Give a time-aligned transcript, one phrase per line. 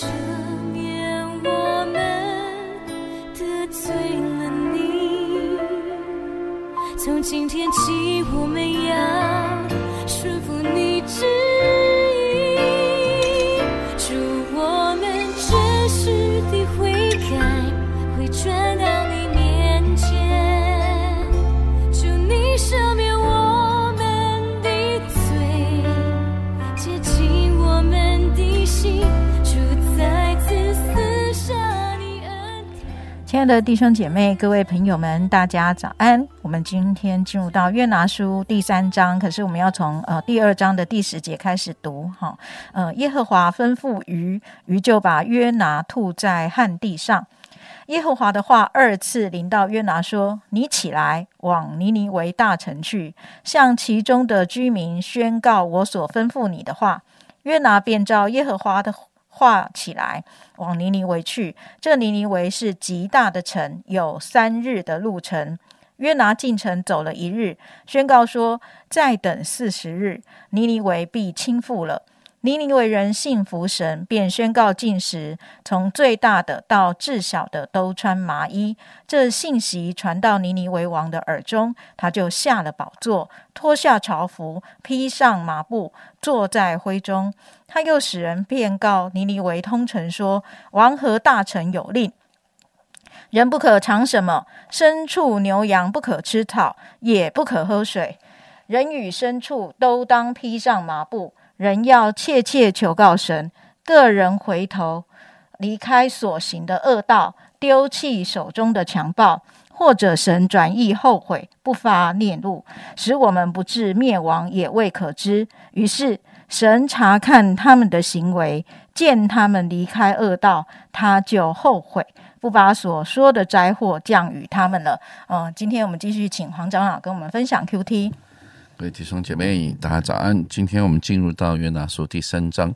[0.00, 0.06] 这
[0.72, 1.96] 年我们
[3.34, 5.58] 得罪了你。
[6.96, 8.94] 从今天起，我们要
[10.06, 11.02] 顺服你
[33.38, 36.26] 亲爱的弟兄姐妹、各位朋友们，大家早安！
[36.42, 42.36] 我们今天进入到约拿书第三章，可是我们要从呃第二章的第十节开始读哈。
[42.72, 47.24] 呃，耶和华吩咐鱼，鱼就把约拿吐在旱地上。
[47.86, 53.14] 耶和华的话二次临到约拿说：“你起来，往尼尼微大城去，
[53.44, 57.02] 向其中的居民宣告我所吩咐你的话。”
[57.44, 58.92] 约拿便照耶和华的
[59.38, 60.24] 画起来，
[60.56, 61.54] 往尼尼维去。
[61.80, 65.56] 这尼尼维是极大的城，有三日的路程。
[65.98, 72.02] 约拿进城走了一日，宣告说：“再等四十日，尼尼维必倾覆了。”
[72.42, 78.76] 尼尼微人信服神，便宣告禁食，从最大的到至小的都穿麻衣。
[79.08, 87.34] 这信息传到尼尼微王的耳中，他就下了宝座，脱下朝服，披上麻布，坐在灰中。
[87.66, 92.12] 他又使人便告尼尼微通臣说：“王和大臣有令，
[93.30, 98.16] 人不可尝什么，牲畜牛羊不可吃草，也不可喝水。
[98.68, 101.34] 人与牲畜都当披上麻布。
[101.58, 103.52] 人要切切求告神，
[103.84, 105.04] 个人回头，
[105.58, 109.42] 离开所行的恶道，丢弃手中的强暴。”
[109.78, 112.64] 或者神转意后悔，不发念怒，
[112.96, 115.46] 使我们不至灭亡，也未可知。
[115.70, 122.04] 于是神查看他们的行为，见他们离开恶道，他就后悔，
[122.40, 125.00] 不把所说的灾祸降与他们了。
[125.28, 128.12] 嗯、今天我们继续请黄长老跟我们分享 Q T。
[128.78, 130.46] 各位弟兄姐妹，大家早安！
[130.48, 132.72] 今天我们进入到约拿书第三章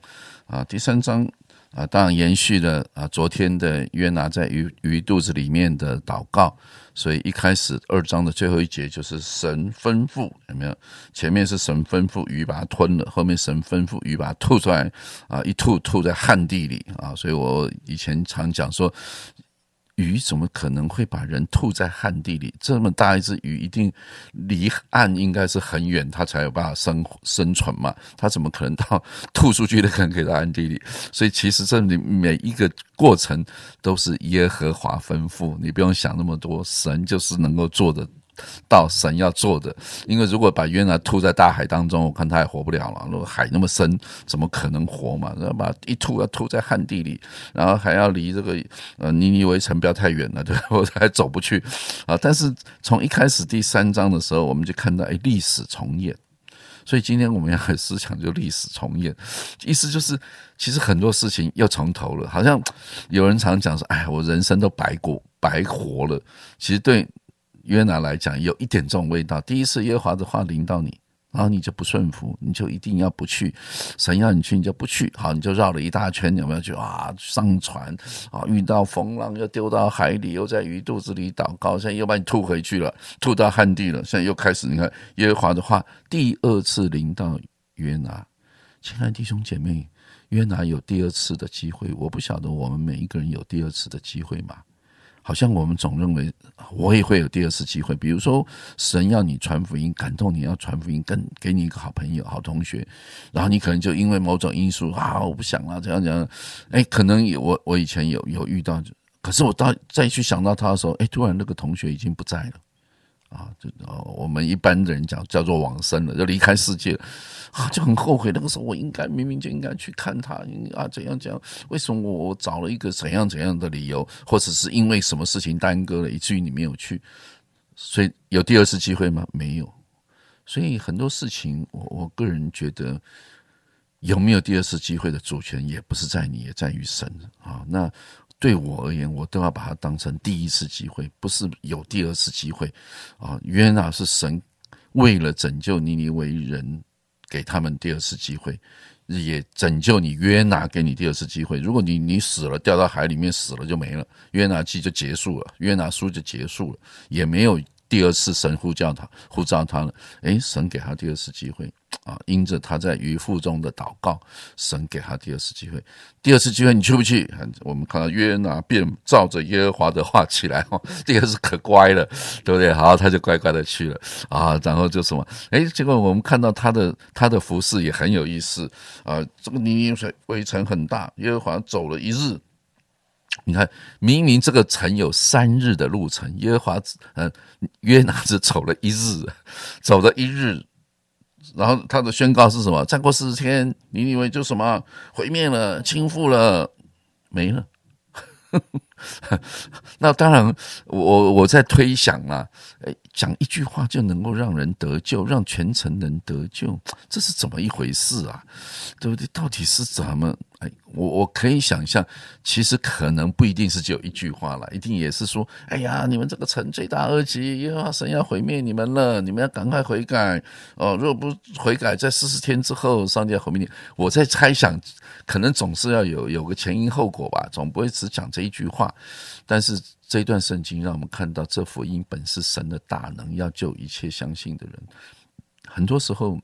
[0.49, 1.25] 啊，第三章
[1.71, 6.59] 啊，当然延续了啊昨天的约拿在鱼鱼肚子里面的祷告，
[6.93, 10.77] 所以一开始二章的最后一节就是神吩咐，有没有？
[11.13, 14.91] 前面是神吩咐鱼把它吞了，后面神吩咐鱼把它吐出来
[15.29, 18.93] 啊，一吐吐在旱地里啊，所以我以前常讲说。
[19.97, 22.53] 鱼怎么可能会把人吐在旱地里？
[22.59, 23.93] 这么大一只鱼，一定
[24.33, 27.95] 离岸应该是很远，它才有办法生生存嘛。
[28.17, 29.03] 它怎么可能到
[29.35, 30.81] 吐出去的可能给到旱地里？
[31.13, 33.45] 所以其实这里每一个过程
[33.83, 38.09] 都是耶和华吩咐，你不用想那么多，神就是能够做的。
[38.69, 39.75] 到神要做的，
[40.07, 43.07] 因为如果把约拿吐在大海当中，我看他也活不了了。
[43.11, 45.35] 如果海那么深，怎么可能活嘛？
[45.39, 47.21] 然后把一吐要吐在旱地里，
[47.53, 48.57] 然后还要离这个
[48.97, 50.57] 呃尼尼微城不要太远了， 对？
[50.71, 51.63] 我还走不去
[52.07, 52.17] 啊。
[52.21, 56.17] 但是从一开始第三章的时候，我们就看到哎历史重演。
[56.85, 59.15] 所以今天我们要思想就历史重演，
[59.65, 60.19] 意思就是
[60.59, 62.29] 其实很多事情又从头了。
[62.29, 62.61] 好像
[63.11, 66.21] 有人常讲说，哎，我人生都白过白活了。
[66.59, 67.07] 其实对。
[67.65, 69.41] 约拿来讲，有一点这种味道。
[69.43, 70.99] 第一次耶和华的话临到你，
[71.31, 73.55] 然后你就不顺服，你就一定要不去。
[73.97, 75.13] 神要你去，你就不去。
[75.17, 76.61] 好，你就绕了一大圈，有没有？
[76.61, 77.97] 就啊，上船
[78.31, 84.05] 啊，遇到风浪，又丢到海里，又在鱼肚子里祷告，现在又把你吐回去了，吐到旱地了。
[84.05, 87.39] 现在又开始，你看耶和华的话第二次临到
[87.75, 88.27] 约拿。
[88.81, 89.89] 亲爱的弟兄姐妹，
[90.31, 91.89] 约拿有第二次的机会。
[91.97, 94.57] 我不晓得我们每一个人有第二次的机会吗？
[95.23, 96.31] 好像我们总认为
[96.73, 98.47] 我也会有第二次机会，比如说
[98.77, 102.87] 神要你传福音，感动你要传福音，跟给你一个好朋友、好同学，
[103.33, 106.29] 然后你可能就因为某种因素啊，我不想了，怎样怎样，
[106.71, 108.83] 哎，可能有我我以前有有遇到，
[109.21, 112.53] 可是我到再去想到他的时候，哎，突然那个同学已经不在了。
[113.33, 113.71] 啊，就
[114.15, 117.05] 我们一般人讲叫做往生了，就离开世界了，
[117.53, 118.31] 啊，就很后悔。
[118.33, 120.35] 那个时候我应该明明就应该去看他，
[120.75, 121.41] 啊，怎样怎样？
[121.71, 127.01] 为什么我我找了一个怎样怎样的理由，或者是因为什么事情耽搁了，以至于你没有去？
[127.75, 129.27] 所以有第二次机会吗？
[129.33, 129.73] 没有。
[130.45, 133.01] 所以很多事情，我我个人觉得
[134.01, 137.11] 有没有第二次机会的主权，也不是在你，也在于神
[137.43, 137.65] 啊。
[137.67, 137.91] 那。
[138.43, 142.67] 对我而言，我都要把它当成第一次机会，不是有第二次机会
[143.17, 143.39] 啊。
[143.45, 144.43] 约拿是神
[144.95, 146.83] 为了拯救尼尼为人，
[147.31, 148.59] 给他们第二次机会，
[149.07, 151.61] 也拯救你约拿，给你第二次机会。
[151.61, 156.79] 如果你你死了，掉到海里面死了就没了，约拿记就结束了，约拿书就结束了，
[157.11, 157.61] 也没有
[157.93, 161.71] 第二次神呼叫他，呼召他了，诶，神给他第二次机会
[162.05, 162.19] 啊！
[162.25, 164.19] 因着他在渔腹中的祷告，
[164.57, 165.79] 神给他第二次机会。
[166.23, 167.31] 第二次机会，你去不去？
[167.61, 172.03] 我们看到约拿便照着耶和华的话起来哦，第二次可乖了，
[172.43, 172.73] 对不对？
[172.73, 174.01] 好，他就乖乖的去了
[174.31, 174.59] 啊。
[174.63, 175.23] 然后就什么？
[175.51, 178.67] 诶，结果我们看到他的他的服饰也很有意思
[179.05, 179.23] 啊。
[179.43, 182.41] 这个尼尼微围城很大，耶和华走了一日。
[183.45, 183.69] 你看，
[183.99, 186.81] 明明这个城有三日的路程，耶和华
[187.15, 187.31] 呃
[187.81, 189.27] 约拿只走了一日，
[189.81, 190.63] 走了一日，
[191.57, 192.85] 然后他的宣告是什么？
[192.85, 194.83] 再过四十天，你以为就什么
[195.13, 196.71] 毁灭了、倾覆了、
[197.31, 197.67] 没了？
[199.99, 200.55] 那当然，
[200.85, 202.47] 我我在推想啊，
[202.83, 206.79] 诶，讲一句话就能够让人得救，让全城人得救，
[207.09, 208.45] 这是怎么一回事啊？
[209.01, 209.27] 对不对？
[209.33, 210.37] 到底是怎么？
[210.95, 212.05] 我我可以想象，
[212.45, 220.43] 其实可能不一定是只有一句话了，一定也是说，哎呀，你们这个城罪大恶极，耶和华神要毁灭你们了，你们要赶快悔改
[220.75, 220.97] 哦！
[220.97, 223.69] 如果不悔改，在四十天之后，上帝要毁灭你。
[223.97, 224.79] 我在猜想，
[225.27, 228.95] 可能总是要有有个前因后果吧，总不会只讲这一句话。
[229.47, 234.83] 但是这一段圣经让我们看到，这福音本是神的大能，要救一切相信的人。
[235.67, 236.39] 很多时候。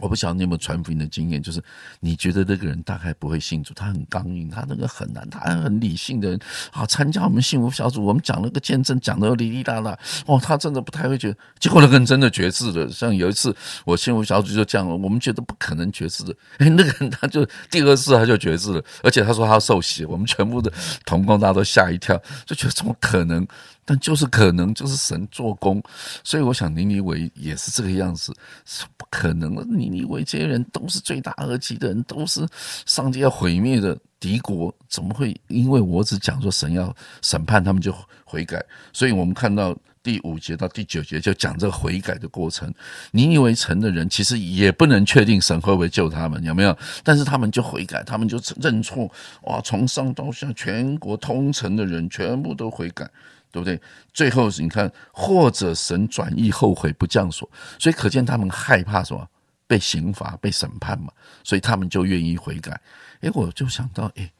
[0.00, 1.62] 我不晓得你有没有传福音的经验，就是
[2.00, 6.40] 你觉得那个人大概不会信主，他很刚硬，他那个很难，他很理性的人，
[6.70, 12.90] 好参加我们幸福小组，我们讲那个见证讲的哩哩啦啦，哦，他真的不太会觉，结果那个人真的绝志了。
[12.90, 13.54] 像有一次
[13.84, 20.72] 我幸福小组就这样，我们觉得不可能绝志的，哎，那个人他就第二次他就绝志了，而且他说他要受洗，我们全部的
[21.04, 23.46] 同工大家都吓一跳，就觉得怎么可能？
[23.84, 25.82] 但就是可能就是神做工，
[26.22, 28.32] 所以我想尼尼维也是这个样子，
[28.64, 29.64] 是不可能的。
[29.64, 32.46] 尼尼维这些人都是罪大恶极的人，都是
[32.86, 37.92] 上帝要毁灭的敌国，怎么会因为我只讲说神要审判他们就
[38.24, 38.64] 悔改？
[38.92, 42.72] 所以我们看到第五节到第九节就讲这个悔改的过程。
[43.10, 46.76] 尼尼维城的人其实也不能确定神会不会救他们，有没有？
[47.02, 49.10] 但是他们就悔改，他们就认错，
[49.42, 53.10] 哇，从上到下全国通城的人全部都悔改。
[53.52, 53.80] 对不对？
[54.12, 59.28] 最后你看，或者神转意后悔不降所，所以可见他们害怕什么？
[59.68, 61.12] 被刑罚、被审判嘛，
[61.44, 62.78] 所以他们就愿意悔改。
[63.20, 64.30] 诶，我就想到，诶，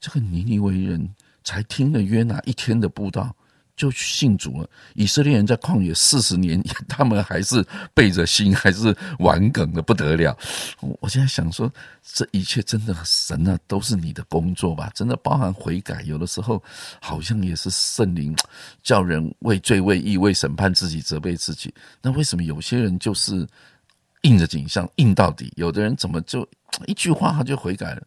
[0.00, 3.34] 这个尼尼微人才听了约拿一天的布道。
[3.76, 4.68] 就信主了。
[4.94, 10.36] 以色列人在旷野四十年，他们还是背着心，还是玩梗的不得了。
[11.00, 11.72] 我现在想说，
[12.02, 14.90] 这一切真的神啊，都是你的工作吧？
[14.94, 16.62] 真的包含悔改，有的时候
[17.00, 18.36] 好像也是圣灵
[18.82, 21.72] 叫人为罪、为义、为审判自己、责备自己。
[22.00, 23.46] 那为什么有些人就是
[24.24, 25.50] 硬着景象，硬到底？
[25.56, 26.46] 有的人怎么就
[26.86, 28.02] 一句话他就悔改了？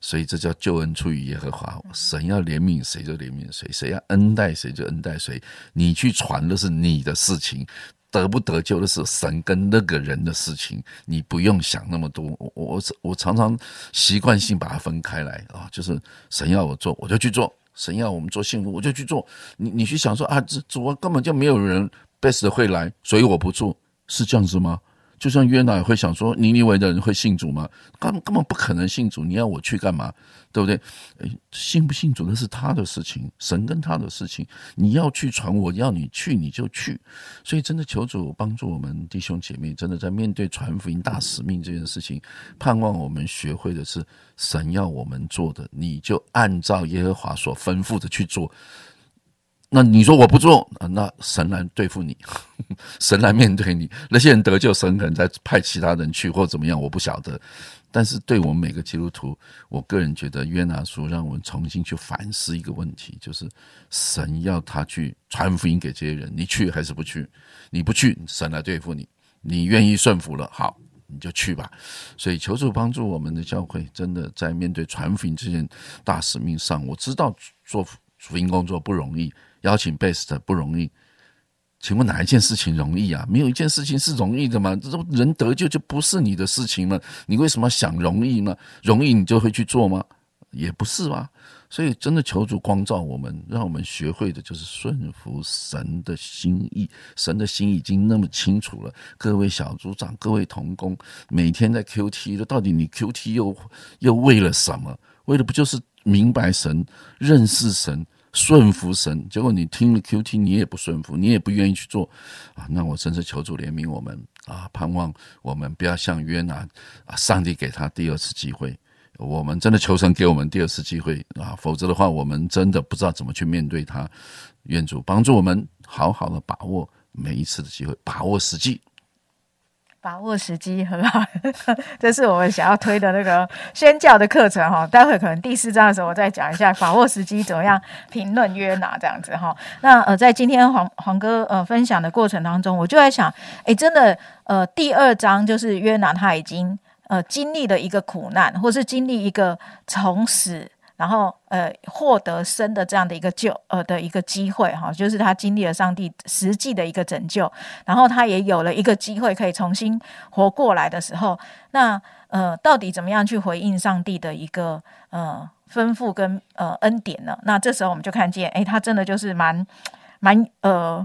[0.00, 5.40] 所以这叫救恩出于耶和华，神要怜悯谁就怜悯谁，谁要恩待谁就恩待谁。
[5.72, 7.66] 你去传的是你的事情，
[8.10, 12.24] 得不得救的是神跟那个人的事情，你不用想那么多。
[12.38, 13.58] 我我我常常
[13.92, 15.98] 习惯性把它分开来啊，就是
[16.30, 19.26] 神要我做我就去做，神要我们做幸福我就去做。
[19.56, 21.88] 你你去想说啊，这主根本就没有人
[22.20, 23.76] best 会来，所以我不做，
[24.06, 24.78] 是这样子吗？
[25.22, 27.68] 就像约拿也会想说，尼尼维的人会信主吗？
[28.00, 30.12] 根根本不可能信主，你要我去干嘛？
[30.50, 30.80] 对不对？
[31.52, 34.44] 信不信主那是他的事情，神跟他的事情。
[34.74, 37.00] 你要去传，我要你去，你就去。
[37.44, 42.20] 所以真的求主帮助我们弟兄姐妹，真的在面对传福音大使命这件事情，
[42.58, 44.04] 盼望我们学会的是
[44.36, 48.50] 神要我们做的，你就按照耶和华所吩咐的去做。
[49.74, 52.14] 那你说我不做，那神来对付你，
[53.00, 53.88] 神来面对你。
[54.10, 57.40] 那些人得救，神可能再派其他人去或怎么样，我不晓得。
[57.90, 59.36] 但是对我们每个基督徒，
[59.70, 63.48] 我个人觉得约拿书让我们重新去反思一个问题，就是
[63.88, 67.26] 神要他去传福音给这些人，你去还是不去？
[67.70, 69.08] 你不去，神来对付你。
[69.40, 70.76] 你愿意顺服了，好，
[71.06, 71.70] 你就去吧。
[72.18, 75.66] 所以求主帮助我们的教会，真的在面对传福音这件
[76.04, 77.82] 大使命上，我知道做
[78.18, 79.32] 福音工作不容易。
[79.62, 80.90] 邀请 best 不容易，
[81.80, 83.26] 请问哪一件事情容易啊？
[83.28, 84.76] 没有一件事情是容易的吗？
[84.76, 87.00] 这人得救就不是你的事情吗？
[87.26, 88.56] 你为什么想容易呢？
[88.82, 90.04] 容易你就会去做吗？
[90.50, 91.28] 也不是吧。
[91.70, 96.86] 所以真的求主光照我们，让我们学会的就是顺服神的心意。
[97.16, 98.92] 神的心已经那么清楚了。
[99.16, 100.94] 各位小组长，各位同工，
[101.30, 103.56] 每天在 Q T 的，到底你 Q T 又
[104.00, 104.94] 又为了什么？
[105.24, 106.84] 为的不就是明白神、
[107.18, 108.04] 认识神？
[108.32, 112.08] 顺服神，结果你听了 Q T，你也不顺服，你也不愿意去做
[112.54, 112.66] 啊！
[112.68, 114.68] 那我真是求主怜悯我们啊！
[114.72, 115.12] 盼望
[115.42, 116.66] 我们不要像约拿
[117.04, 118.74] 啊，上帝给他第二次机会，
[119.18, 121.54] 我们真的求神给我们第二次机会啊！
[121.56, 124.10] 否则的话，我们真的不知道怎么去面对他。
[124.64, 128.80] 愿主帮助我们，好好的把握每一次的机会，把握时机。
[130.02, 131.22] 把握时机很好，
[131.96, 134.84] 这是我们想要推的那个宣教的课程哈。
[134.84, 137.80] 待会可能第四章的时候，我再讲一下把握时机怎么样
[138.10, 139.56] 评论约拿这样子哈。
[139.80, 143.32] 那呃，在今天黄黄哥呃分享的过程当中，我就在想，
[143.64, 149.56] 哎，真的呃，第二章就是约拿他已经呃经历了一个苦难，或是经历一个
[149.86, 150.68] 从死。
[151.02, 157.52] 然后，呃，获得生的这样的一个救，呃的一个机会，哈，就是他经历了上帝实际的一个拯救，
[157.84, 161.36] 然后他也有了一个机会可以重新活过来的时候，
[161.72, 164.80] 那，呃，到底怎么样去回应上帝的一个
[165.10, 167.36] 呃吩咐跟呃恩典呢？
[167.42, 169.66] 那这时候我们就看见，哎，他真的就是蛮
[170.20, 171.04] 蛮呃。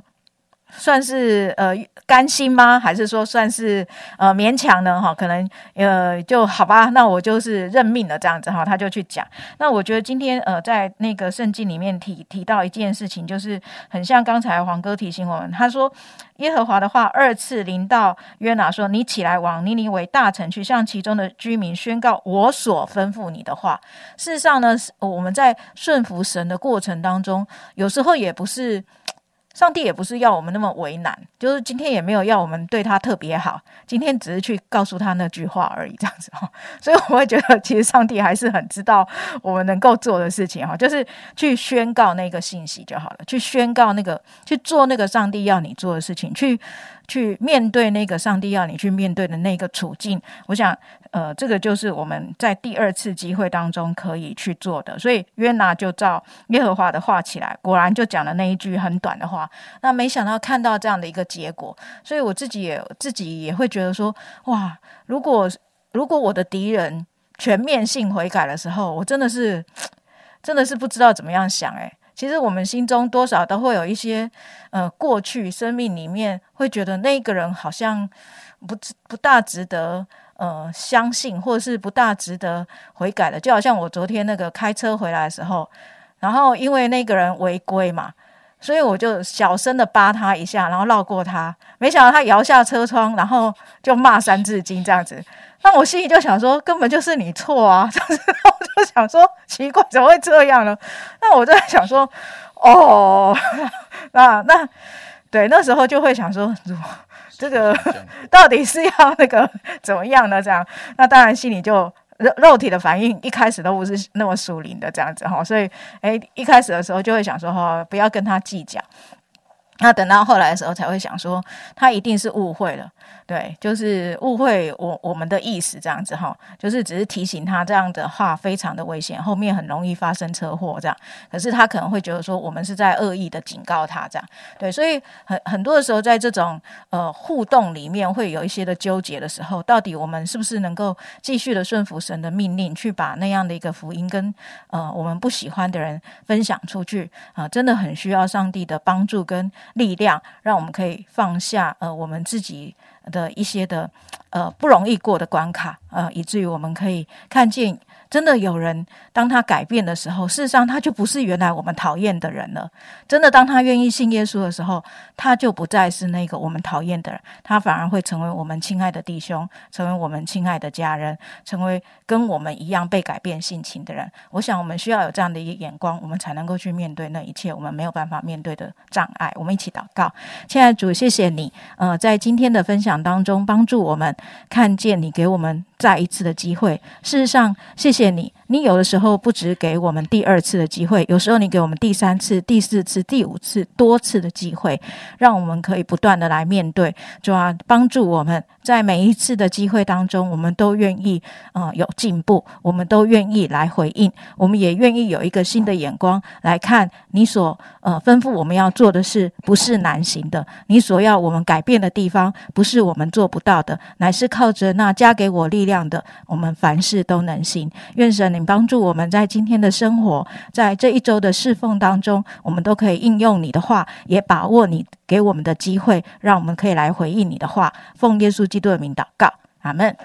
[0.70, 1.74] 算是呃
[2.06, 2.80] 甘心吗？
[2.80, 3.86] 还是说算是
[4.18, 5.02] 呃勉强呢？
[5.02, 6.88] 哈，可能呃就好吧。
[6.90, 8.66] 那我就是认命了，这样子哈。
[8.66, 9.26] 他就去讲。
[9.60, 13.60] 那我觉得今天呃在那个圣经里面提提到一件事情，就是
[13.90, 15.92] 很像刚才黄哥提醒我们，他说
[16.38, 23.80] 耶和华的话二次临到约拿说：“你起来往尼尼为大城去，向其中的居民宣告我所吩咐你的话。”
[24.18, 27.46] 事实上呢，我们在顺服神的过程当中，
[27.76, 28.84] 有时候也不是。
[29.58, 36.48] 上帝也不是要我们那么为难，就是今天也没有要我们对他特别好，今天只是去告诉他那句话而已，这样子哈。
[36.80, 39.08] 所以我会觉得，其实上帝还是很知道
[39.42, 41.04] 我们能够做的事情哈，就是
[41.36, 46.60] 去宣告那个信息就好了，去宣告那个，去做那个上帝要你做的事情，去。
[47.08, 50.78] 去面对那个上帝要你去面对的那个处境，我想，
[51.12, 55.00] 呃，这个就是我们在第二次机会当中可以去做的。
[55.00, 59.50] 所以约拿就照耶和华的话起来，果然就讲了那一句很短的话。
[59.82, 64.14] 那没想到看到这样的一个结果，所以我自己也自己也会觉得说，
[64.46, 65.50] 哇，如果
[65.94, 69.64] 如果我的敌人全面性悔改的时候，我真的是
[70.44, 71.94] 真的是不知道怎么样想，诶。
[72.18, 74.30] 其实我们心中多少都会有一些，
[74.72, 78.10] 呃，过去生命里面会觉得那个人好像
[78.68, 78.76] 不
[79.08, 80.04] 不大值得
[80.38, 83.40] 呃相信，或者是不大值得悔改的。
[83.40, 85.70] 就好像我昨天那个开车回来的时候，
[86.18, 88.12] 然后因为那个人违规嘛，
[88.60, 95.24] 所以我就小声的扒他一下，然后绕过他，没想到他摇下车窗，然后就骂三字经这样子。
[95.64, 97.90] 那我心里就想说，根本就是你错啊！
[97.94, 100.78] 当 时，我就想说，奇怪，怎么会这样呢？
[101.22, 102.10] 那我就在想说，
[102.56, 103.36] 哦，
[104.14, 104.68] 那那
[105.30, 106.54] 对，那时候就会想说，
[107.38, 107.76] 这个
[108.30, 109.50] 到底是要那个
[109.82, 110.42] 怎么样呢？
[110.42, 110.66] 这样，
[110.98, 115.70] 那当然心里就肉肉体的反应一开始都不是那么属灵的这样子哈，所以
[116.02, 118.80] 哎，一开始的时候就会想说哈，不要跟他计较。
[119.80, 121.44] 那等到后来的时候，才会想说，
[121.76, 122.90] 他一定是误会了。
[123.26, 130.98] 对，就是误会我我们的意思这样子哈，就是只是提醒他这样的话非常的危险，后面很容易发生车祸这样。
[131.30, 134.26] 可是他可能会觉得说我们是在恶意的警告他这样。
[134.58, 136.60] 对，所以很很多的时候在这种
[136.90, 144.34] 呃互动里面会有一些的纠结的时候，到底我们是不是能够继续的顺服神的命令，去把那样的一个福音跟
[144.70, 147.46] 呃我们不喜欢的人分享出去啊？
[147.50, 152.74] 真的很需要上帝的帮助跟力量，让我们可以放下呃我们自己。
[153.12, 153.90] 的一些的
[154.30, 157.80] 呃不容易过的关卡，呃，以至于我们可以看见。
[158.10, 162.70] 真的有人，当他改变的时候，事实上他就不是原来我们讨厌的人了。
[163.08, 164.84] 真的，当他愿意信耶稣的时候，
[165.16, 174.10] 他就不再是那个我们讨厌的人，他反而会成为我们亲爱的弟兄，成为我们亲爱的家人，成为跟我们一样被改变性情的人。
[174.32, 179.32] 我想，我们需要有这样的一个眼光，我们才能够去面对那一切我们没有办法面对的障碍。
[179.36, 180.12] 我们一起祷告，
[180.48, 184.16] 亲爱的主，谢谢你，呃，在今天的分享当中，帮助我们
[184.50, 185.67] 看见你给我们。
[185.78, 188.34] 再一次的机会，事实上，谢谢你。
[188.48, 194.80] 你有的时候不止给我们第二次的机会，有时候你给我们第三次、第四次、第五次多次的机会，
[195.18, 201.22] 让我们可以不断的来面对，主啊帮助我们在每一次的机会当中，我们都愿意
[201.54, 217.72] 啊有进步，我们都愿意来回应，我们也愿意有一个新的眼光来看你所呃吩咐我们要做的事，不是难行的；你所要我们改变的地方，不是我们做不到的，乃是靠着那加给我力量的，我们凡事都能行。
[217.96, 218.48] 愿神你。
[218.48, 227.74] 帮助我们在今天的生活，在这一周的侍奉当中，我们都可以应用你的话，也把握你给我们的机会，让我们可以来回应你的话。
[227.96, 229.96] 奉耶稣基督的名祷告，阿门。